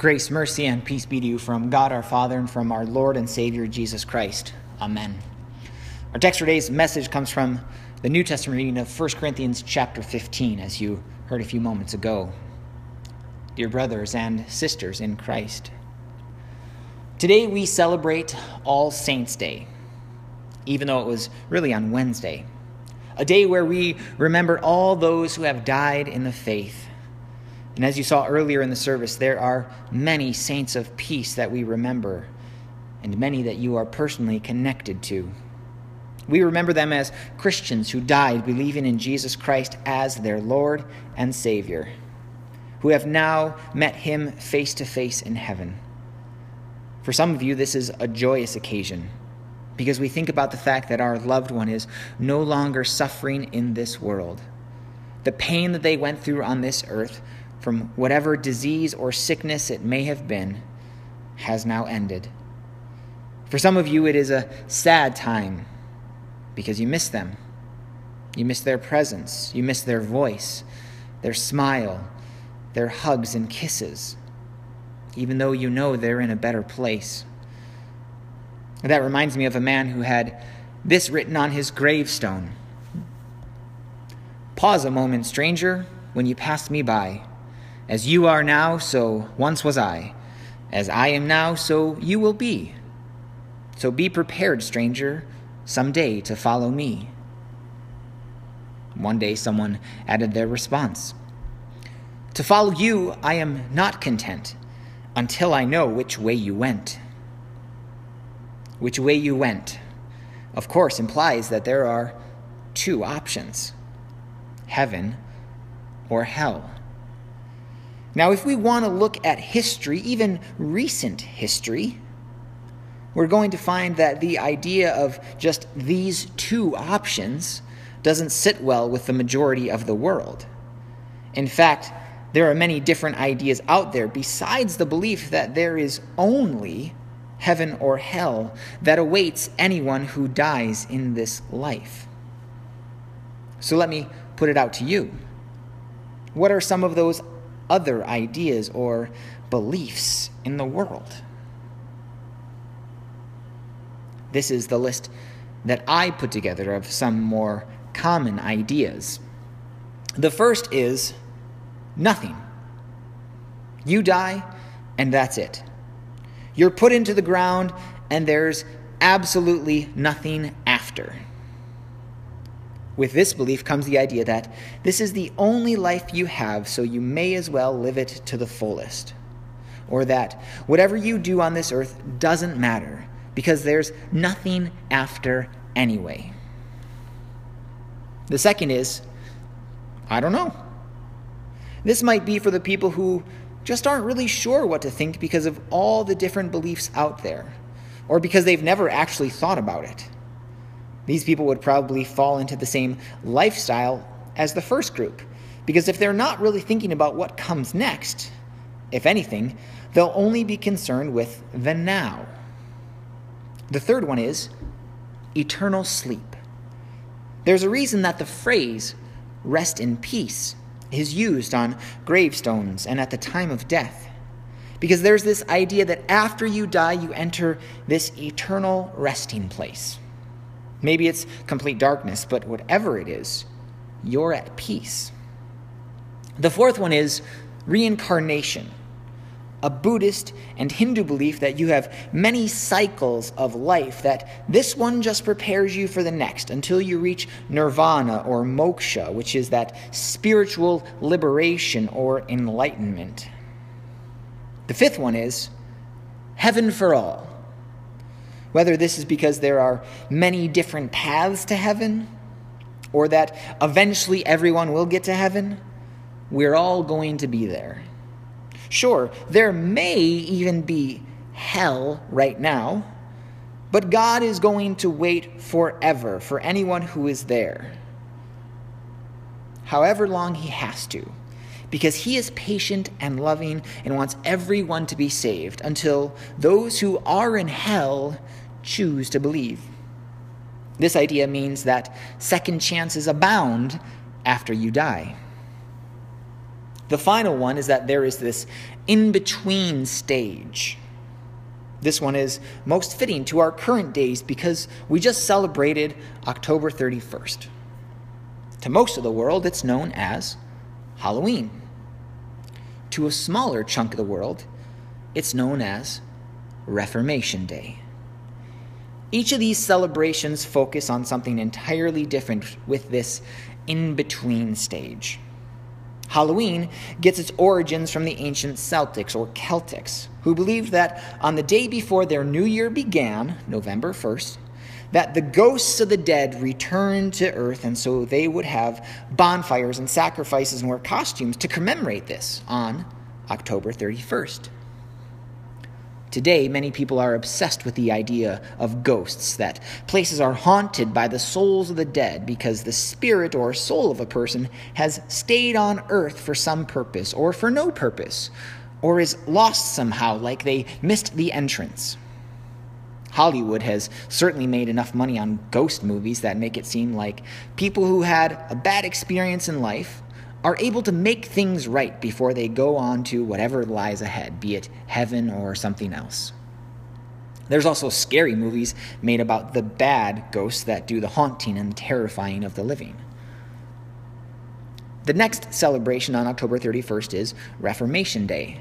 [0.00, 3.18] Grace, mercy, and peace be to you from God our Father and from our Lord
[3.18, 4.54] and Savior Jesus Christ.
[4.80, 5.18] Amen.
[6.14, 7.60] Our text for today's message comes from
[8.00, 11.92] the New Testament reading of 1 Corinthians chapter 15, as you heard a few moments
[11.92, 12.32] ago.
[13.56, 15.70] Dear brothers and sisters in Christ,
[17.18, 19.66] today we celebrate All Saints' Day,
[20.64, 22.46] even though it was really on Wednesday,
[23.18, 26.86] a day where we remember all those who have died in the faith
[27.80, 31.50] and as you saw earlier in the service, there are many saints of peace that
[31.50, 32.26] we remember,
[33.02, 35.30] and many that you are personally connected to.
[36.28, 40.84] We remember them as Christians who died believing in Jesus Christ as their Lord
[41.16, 41.88] and Savior,
[42.80, 45.78] who have now met Him face to face in heaven.
[47.02, 49.08] For some of you, this is a joyous occasion
[49.78, 51.86] because we think about the fact that our loved one is
[52.18, 54.42] no longer suffering in this world.
[55.24, 57.22] The pain that they went through on this earth
[57.60, 60.62] from whatever disease or sickness it may have been
[61.36, 62.28] has now ended.
[63.48, 65.66] For some of you, it is a sad time
[66.54, 67.36] because you miss them.
[68.36, 70.62] You miss their presence, you miss their voice,
[71.22, 72.08] their smile,
[72.74, 74.16] their hugs and kisses,
[75.16, 77.24] even though you know they're in a better place.
[78.82, 80.42] That reminds me of a man who had
[80.84, 82.52] this written on his gravestone
[84.60, 87.22] Pause a moment, stranger, when you pass me by.
[87.88, 90.14] As you are now, so once was I.
[90.72, 92.74] As I am now, so you will be.
[93.76, 95.24] So be prepared, stranger,
[95.64, 97.10] some day to follow me.
[98.94, 101.14] One day someone added their response
[102.34, 104.56] To follow you, I am not content
[105.16, 106.98] until I know which way you went.
[108.78, 109.78] Which way you went,
[110.54, 112.14] of course, implies that there are
[112.74, 113.72] two options
[114.66, 115.16] heaven
[116.08, 116.70] or hell.
[118.20, 121.98] Now, if we want to look at history, even recent history,
[123.14, 127.62] we're going to find that the idea of just these two options
[128.02, 130.44] doesn't sit well with the majority of the world.
[131.32, 131.94] In fact,
[132.34, 136.94] there are many different ideas out there besides the belief that there is only
[137.38, 142.06] heaven or hell that awaits anyone who dies in this life.
[143.60, 145.10] So let me put it out to you.
[146.34, 147.22] What are some of those
[147.70, 149.08] other ideas or
[149.48, 151.22] beliefs in the world.
[154.32, 155.10] This is the list
[155.64, 159.20] that I put together of some more common ideas.
[160.16, 161.14] The first is
[161.96, 162.36] nothing.
[163.84, 164.42] You die,
[164.98, 165.62] and that's it.
[166.54, 167.72] You're put into the ground,
[168.10, 168.64] and there's
[169.00, 171.16] absolutely nothing after.
[173.00, 174.52] With this belief comes the idea that
[174.82, 178.36] this is the only life you have, so you may as well live it to
[178.36, 179.14] the fullest.
[179.88, 180.34] Or that
[180.66, 186.34] whatever you do on this earth doesn't matter because there's nothing after anyway.
[188.26, 189.00] The second is,
[190.10, 190.54] I don't know.
[191.84, 193.24] This might be for the people who
[193.64, 197.50] just aren't really sure what to think because of all the different beliefs out there,
[198.08, 200.06] or because they've never actually thought about it.
[201.10, 204.06] These people would probably fall into the same lifestyle
[204.36, 205.22] as the first group,
[205.66, 208.30] because if they're not really thinking about what comes next,
[208.92, 209.58] if anything,
[209.92, 212.24] they'll only be concerned with the now.
[213.72, 214.50] The third one is
[215.36, 216.36] eternal sleep.
[217.44, 218.94] There's a reason that the phrase
[219.42, 220.54] rest in peace
[220.92, 224.08] is used on gravestones and at the time of death.
[224.78, 229.98] Because there's this idea that after you die, you enter this eternal resting place.
[230.82, 233.44] Maybe it's complete darkness, but whatever it is,
[234.02, 235.12] you're at peace.
[236.38, 237.20] The fourth one is
[237.66, 238.70] reincarnation,
[239.62, 245.02] a Buddhist and Hindu belief that you have many cycles of life, that this one
[245.02, 249.76] just prepares you for the next until you reach nirvana or moksha, which is that
[249.94, 253.28] spiritual liberation or enlightenment.
[254.66, 255.50] The fifth one is
[256.36, 257.29] heaven for all
[258.52, 262.08] whether this is because there are many different paths to heaven,
[262.92, 265.60] or that eventually everyone will get to heaven,
[266.30, 267.82] we're all going to be there.
[268.68, 271.02] Sure, there may even be
[271.32, 272.84] hell right now,
[273.72, 277.72] but God is going to wait forever for anyone who is there.
[279.64, 281.12] However long He has to,
[281.70, 286.98] because He is patient and loving and wants everyone to be saved until those who
[287.06, 288.18] are in hell
[288.62, 289.60] choose to believe.
[290.78, 293.78] This idea means that second chances abound
[294.24, 295.16] after you die.
[296.88, 298.46] The final one is that there is this
[298.86, 300.76] in between stage.
[301.80, 305.94] This one is most fitting to our current days because we just celebrated
[306.26, 307.46] October 31st.
[308.62, 310.36] To most of the world, it's known as
[310.96, 311.59] Halloween.
[312.90, 314.44] To a smaller chunk of the world,
[315.14, 316.00] it's known as
[316.66, 317.78] Reformation Day.
[319.12, 323.22] Each of these celebrations focus on something entirely different with this
[323.66, 325.20] in between stage.
[326.08, 326.68] Halloween
[327.00, 331.68] gets its origins from the ancient Celtics or Celtics, who believed that on the day
[331.68, 334.36] before their new year began, November 1st,
[334.92, 339.78] that the ghosts of the dead returned to earth, and so they would have bonfires
[339.78, 342.84] and sacrifices and wear costumes to commemorate this on
[343.30, 344.48] October 31st.
[346.10, 351.06] Today, many people are obsessed with the idea of ghosts, that places are haunted by
[351.06, 355.54] the souls of the dead because the spirit or soul of a person has stayed
[355.54, 358.30] on earth for some purpose or for no purpose,
[358.82, 361.96] or is lost somehow, like they missed the entrance.
[363.10, 367.22] Hollywood has certainly made enough money on ghost movies that make it seem like
[367.56, 370.02] people who had a bad experience in life
[370.42, 374.56] are able to make things right before they go on to whatever lies ahead, be
[374.56, 376.32] it heaven or something else.
[377.48, 382.44] There's also scary movies made about the bad ghosts that do the haunting and terrifying
[382.44, 382.96] of the living.
[385.04, 388.60] The next celebration on October 31st is Reformation Day.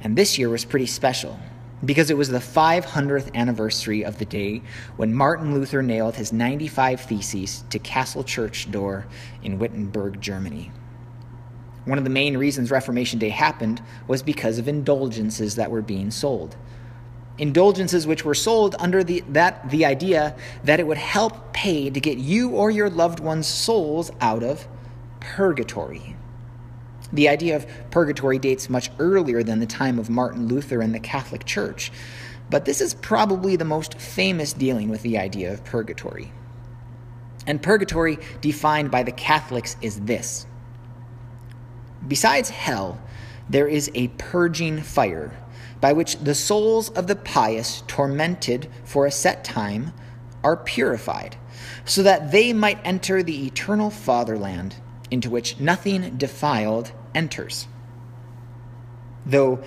[0.00, 1.38] And this year was pretty special
[1.84, 4.62] because it was the 500th anniversary of the day
[4.96, 9.06] when Martin Luther nailed his 95 Theses to Castle Church door
[9.42, 10.70] in Wittenberg, Germany.
[11.84, 16.10] One of the main reasons Reformation Day happened was because of indulgences that were being
[16.10, 16.56] sold.
[17.36, 22.00] Indulgences which were sold under the, that, the idea that it would help pay to
[22.00, 24.66] get you or your loved one's souls out of
[25.20, 26.13] purgatory.
[27.14, 31.00] The idea of purgatory dates much earlier than the time of Martin Luther and the
[31.00, 31.92] Catholic Church,
[32.50, 36.32] but this is probably the most famous dealing with the idea of purgatory.
[37.46, 40.46] And purgatory, defined by the Catholics, is this
[42.06, 43.00] Besides hell,
[43.48, 45.38] there is a purging fire
[45.80, 49.92] by which the souls of the pious, tormented for a set time,
[50.42, 51.36] are purified,
[51.84, 54.74] so that they might enter the eternal fatherland
[55.14, 57.68] into which nothing defiled enters.
[59.24, 59.62] Though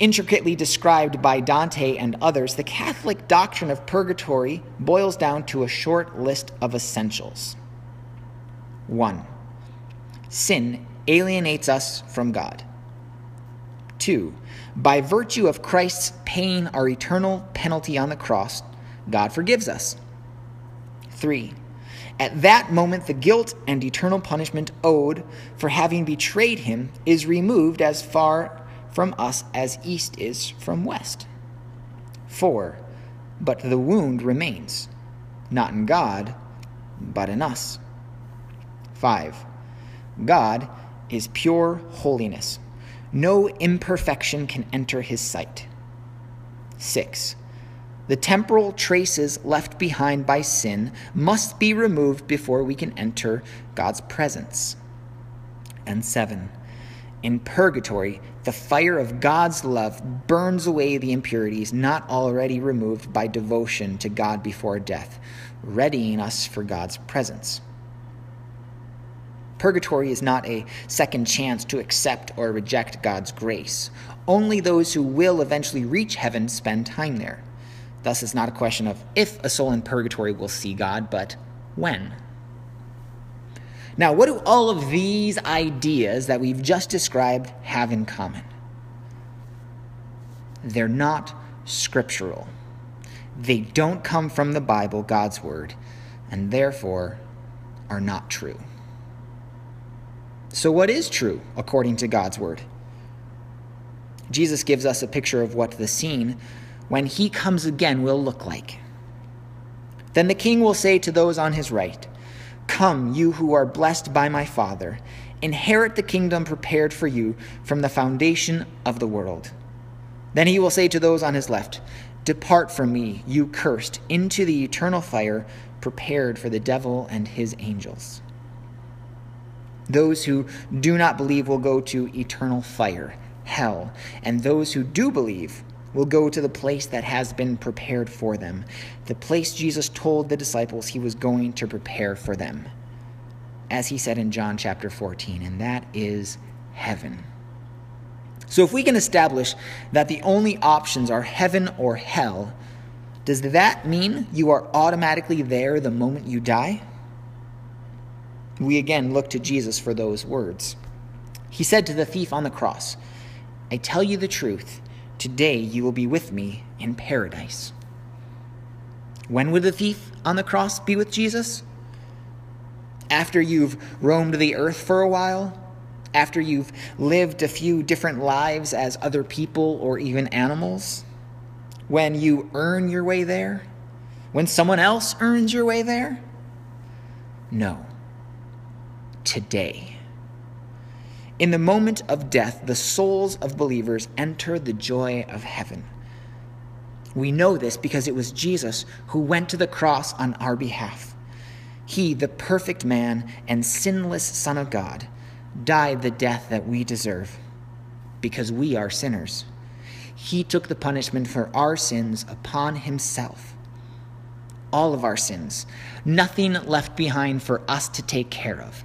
[0.00, 5.68] intricately described by Dante and others, the Catholic doctrine of purgatory boils down to a
[5.68, 7.54] short list of essentials.
[8.88, 9.24] 1.
[10.28, 12.64] Sin alienates us from God.
[14.00, 14.34] 2.
[14.74, 18.62] By virtue of Christ's paying our eternal penalty on the cross,
[19.08, 19.96] God forgives us.
[21.10, 21.52] 3.
[22.20, 25.22] At that moment, the guilt and eternal punishment owed
[25.56, 28.60] for having betrayed him is removed as far
[28.90, 31.26] from us as east is from west.
[32.26, 32.78] 4.
[33.40, 34.88] But the wound remains,
[35.50, 36.34] not in God,
[37.00, 37.78] but in us.
[38.94, 39.46] 5.
[40.24, 40.68] God
[41.08, 42.58] is pure holiness.
[43.12, 45.66] No imperfection can enter his sight.
[46.78, 47.36] 6.
[48.08, 53.42] The temporal traces left behind by sin must be removed before we can enter
[53.74, 54.76] God's presence.
[55.86, 56.50] And seven,
[57.22, 63.26] in purgatory, the fire of God's love burns away the impurities not already removed by
[63.26, 65.20] devotion to God before death,
[65.62, 67.60] readying us for God's presence.
[69.58, 73.90] Purgatory is not a second chance to accept or reject God's grace.
[74.28, 77.42] Only those who will eventually reach heaven spend time there.
[78.02, 81.36] Thus, it's not a question of if a soul in purgatory will see God, but
[81.76, 82.14] when.
[83.96, 88.44] Now, what do all of these ideas that we've just described have in common?
[90.62, 92.46] They're not scriptural.
[93.36, 95.74] They don't come from the Bible, God's Word,
[96.30, 97.18] and therefore
[97.90, 98.58] are not true.
[100.50, 102.62] So, what is true according to God's Word?
[104.30, 106.36] Jesus gives us a picture of what the scene
[106.88, 108.78] when he comes again will look like.
[110.14, 112.06] Then the king will say to those on his right,
[112.66, 114.98] Come, you who are blessed by my Father,
[115.40, 119.52] inherit the kingdom prepared for you from the foundation of the world.
[120.34, 121.80] Then he will say to those on his left,
[122.24, 125.46] Depart from me, you cursed, into the eternal fire
[125.80, 128.20] prepared for the devil and his angels.
[129.88, 130.46] Those who
[130.80, 133.14] do not believe will go to eternal fire,
[133.44, 133.92] hell,
[134.22, 135.62] and those who do believe
[135.98, 138.64] will go to the place that has been prepared for them,
[139.06, 142.68] the place Jesus told the disciples he was going to prepare for them.
[143.68, 146.38] As he said in John chapter 14, and that is
[146.72, 147.24] heaven.
[148.46, 149.56] So, if we can establish
[149.90, 152.54] that the only options are heaven or hell,
[153.24, 156.80] does that mean you are automatically there the moment you die?
[158.60, 160.76] We again look to Jesus for those words.
[161.50, 162.96] He said to the thief on the cross,
[163.72, 164.80] I tell you the truth,
[165.18, 167.72] today you will be with me in paradise.
[169.28, 171.62] When would the thief on the cross be with Jesus?
[173.10, 175.58] After you've roamed the earth for a while?
[176.14, 181.04] After you've lived a few different lives as other people or even animals?
[181.88, 183.62] When you earn your way there?
[184.32, 186.22] When someone else earns your way there?
[187.50, 187.84] No.
[189.24, 189.97] Today.
[191.38, 195.84] In the moment of death, the souls of believers enter the joy of heaven.
[197.14, 201.14] We know this because it was Jesus who went to the cross on our behalf.
[201.86, 205.06] He, the perfect man and sinless Son of God,
[205.64, 207.38] died the death that we deserve
[208.20, 209.44] because we are sinners.
[210.14, 213.54] He took the punishment for our sins upon himself.
[214.72, 215.66] All of our sins,
[216.04, 218.84] nothing left behind for us to take care of.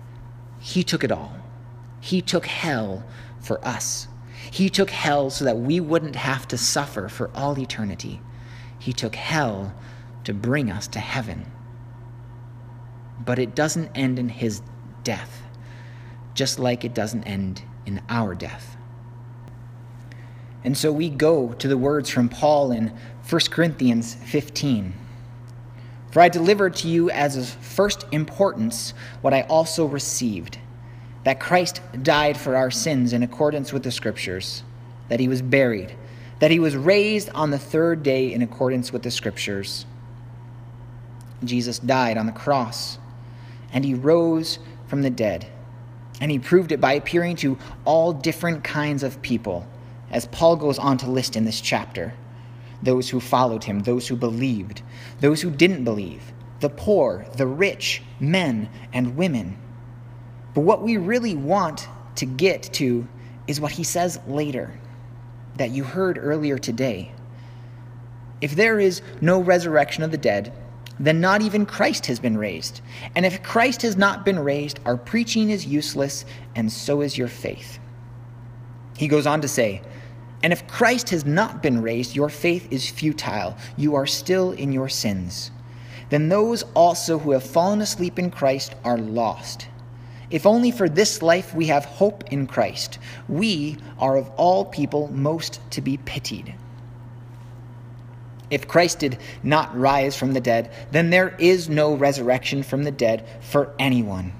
[0.59, 1.42] He took it all.
[2.03, 3.05] He took hell
[3.39, 4.09] for us.
[4.51, 8.19] He took hell so that we wouldn't have to suffer for all eternity.
[8.77, 9.73] He took hell
[10.25, 11.49] to bring us to heaven.
[13.23, 14.61] But it doesn't end in his
[15.05, 15.43] death,
[16.33, 18.75] just like it doesn't end in our death.
[20.65, 22.91] And so we go to the words from Paul in
[23.29, 24.93] 1 Corinthians 15.
[26.11, 30.57] For I delivered to you as of first importance what I also received
[31.23, 34.63] that Christ died for our sins in accordance with the Scriptures,
[35.09, 35.95] that he was buried,
[36.39, 39.85] that he was raised on the third day in accordance with the Scriptures.
[41.43, 42.97] Jesus died on the cross,
[43.71, 45.47] and he rose from the dead.
[46.21, 49.67] And he proved it by appearing to all different kinds of people,
[50.11, 52.13] as Paul goes on to list in this chapter
[52.83, 54.81] those who followed him, those who believed,
[55.21, 59.57] those who didn't believe, the poor, the rich, men and women
[60.53, 63.07] but what we really want to get to
[63.47, 64.79] is what he says later
[65.57, 67.11] that you heard earlier today.
[68.41, 70.53] If there is no resurrection of the dead,
[70.99, 72.81] then not even Christ has been raised.
[73.15, 77.27] And if Christ has not been raised, our preaching is useless, and so is your
[77.27, 77.79] faith.
[78.95, 79.81] He goes on to say,
[80.43, 83.57] And if Christ has not been raised, your faith is futile.
[83.75, 85.51] You are still in your sins.
[86.09, 89.67] Then those also who have fallen asleep in Christ are lost.
[90.33, 92.97] If only for this life we have hope in Christ,
[93.29, 96.55] we are of all people most to be pitied.
[98.49, 102.89] If Christ did not rise from the dead, then there is no resurrection from the
[102.89, 104.33] dead for anyone.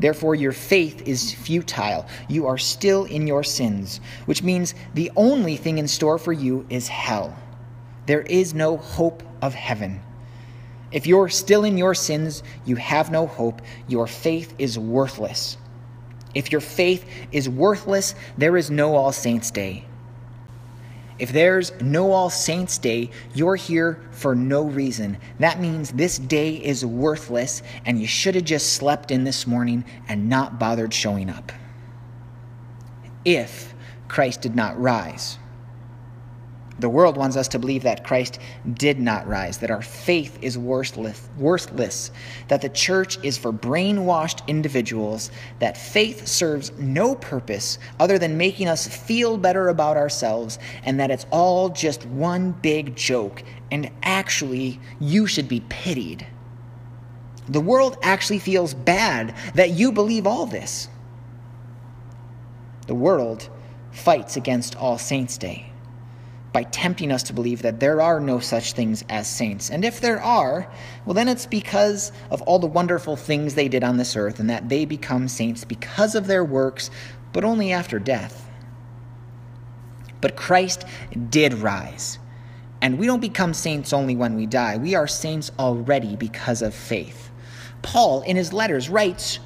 [0.00, 2.06] Therefore, your faith is futile.
[2.28, 6.64] You are still in your sins, which means the only thing in store for you
[6.70, 7.36] is hell.
[8.06, 10.00] There is no hope of heaven.
[10.90, 13.60] If you're still in your sins, you have no hope.
[13.88, 15.56] Your faith is worthless.
[16.34, 19.84] If your faith is worthless, there is no All Saints' Day.
[21.18, 25.18] If there's no All Saints' Day, you're here for no reason.
[25.40, 29.84] That means this day is worthless, and you should have just slept in this morning
[30.06, 31.50] and not bothered showing up.
[33.24, 33.74] If
[34.06, 35.38] Christ did not rise.
[36.80, 38.38] The world wants us to believe that Christ
[38.74, 42.12] did not rise, that our faith is worthless, worthless,
[42.46, 48.68] that the church is for brainwashed individuals, that faith serves no purpose other than making
[48.68, 53.42] us feel better about ourselves, and that it's all just one big joke,
[53.72, 56.24] and actually, you should be pitied.
[57.48, 60.88] The world actually feels bad that you believe all this.
[62.86, 63.48] The world
[63.90, 65.67] fights against All Saints' Day
[66.52, 69.70] by tempting us to believe that there are no such things as saints.
[69.70, 70.70] And if there are,
[71.04, 74.48] well, then it's because of all the wonderful things they did on this earth and
[74.48, 76.90] that they become saints because of their works,
[77.32, 78.48] but only after death.
[80.20, 80.84] But Christ
[81.30, 82.18] did rise.
[82.80, 84.76] And we don't become saints only when we die.
[84.76, 87.30] We are saints already because of faith.
[87.82, 89.40] Paul, in his letters, writes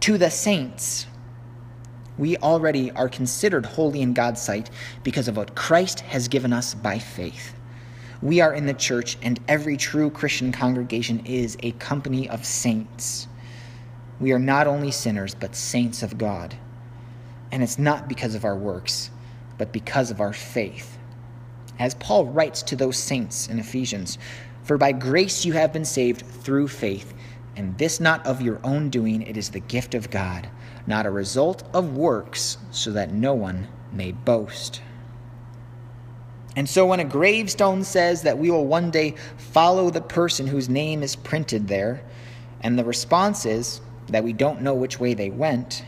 [0.00, 1.06] to the saints
[2.18, 4.70] we already are considered holy in God's sight
[5.02, 7.54] because of what Christ has given us by faith.
[8.20, 13.26] We are in the church, and every true Christian congregation is a company of saints.
[14.20, 16.54] We are not only sinners, but saints of God.
[17.50, 19.10] And it's not because of our works,
[19.58, 20.96] but because of our faith.
[21.78, 24.18] As Paul writes to those saints in Ephesians,
[24.62, 27.12] For by grace you have been saved through faith,
[27.56, 30.48] and this not of your own doing, it is the gift of God
[30.86, 34.82] not a result of works, so that no one may boast.
[36.56, 40.68] And so, when a gravestone says that we will one day follow the person whose
[40.68, 42.02] name is printed there,
[42.60, 45.84] and the response is that we don't know which way they went,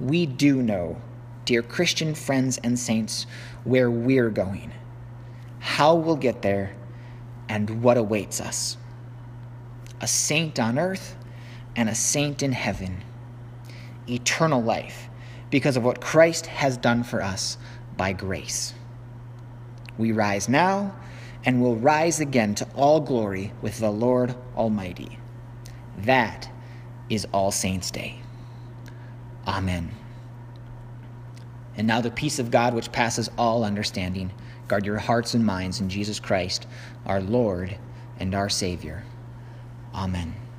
[0.00, 0.96] we do know,
[1.44, 3.26] dear Christian friends and saints,
[3.64, 4.72] where we're going,
[5.58, 6.74] how we'll get there,
[7.48, 8.78] and what awaits us.
[10.00, 11.16] A saint on earth
[11.76, 13.02] and a saint in heaven.
[14.08, 15.08] Eternal life
[15.50, 17.58] because of what Christ has done for us
[17.96, 18.74] by grace.
[19.98, 20.94] We rise now
[21.44, 25.18] and will rise again to all glory with the Lord Almighty.
[25.98, 26.50] That
[27.08, 28.20] is All Saints' Day.
[29.46, 29.90] Amen.
[31.76, 34.32] And now the peace of God, which passes all understanding,
[34.68, 36.66] guard your hearts and minds in Jesus Christ,
[37.06, 37.76] our Lord
[38.18, 39.04] and our Savior.
[39.94, 40.49] Amen.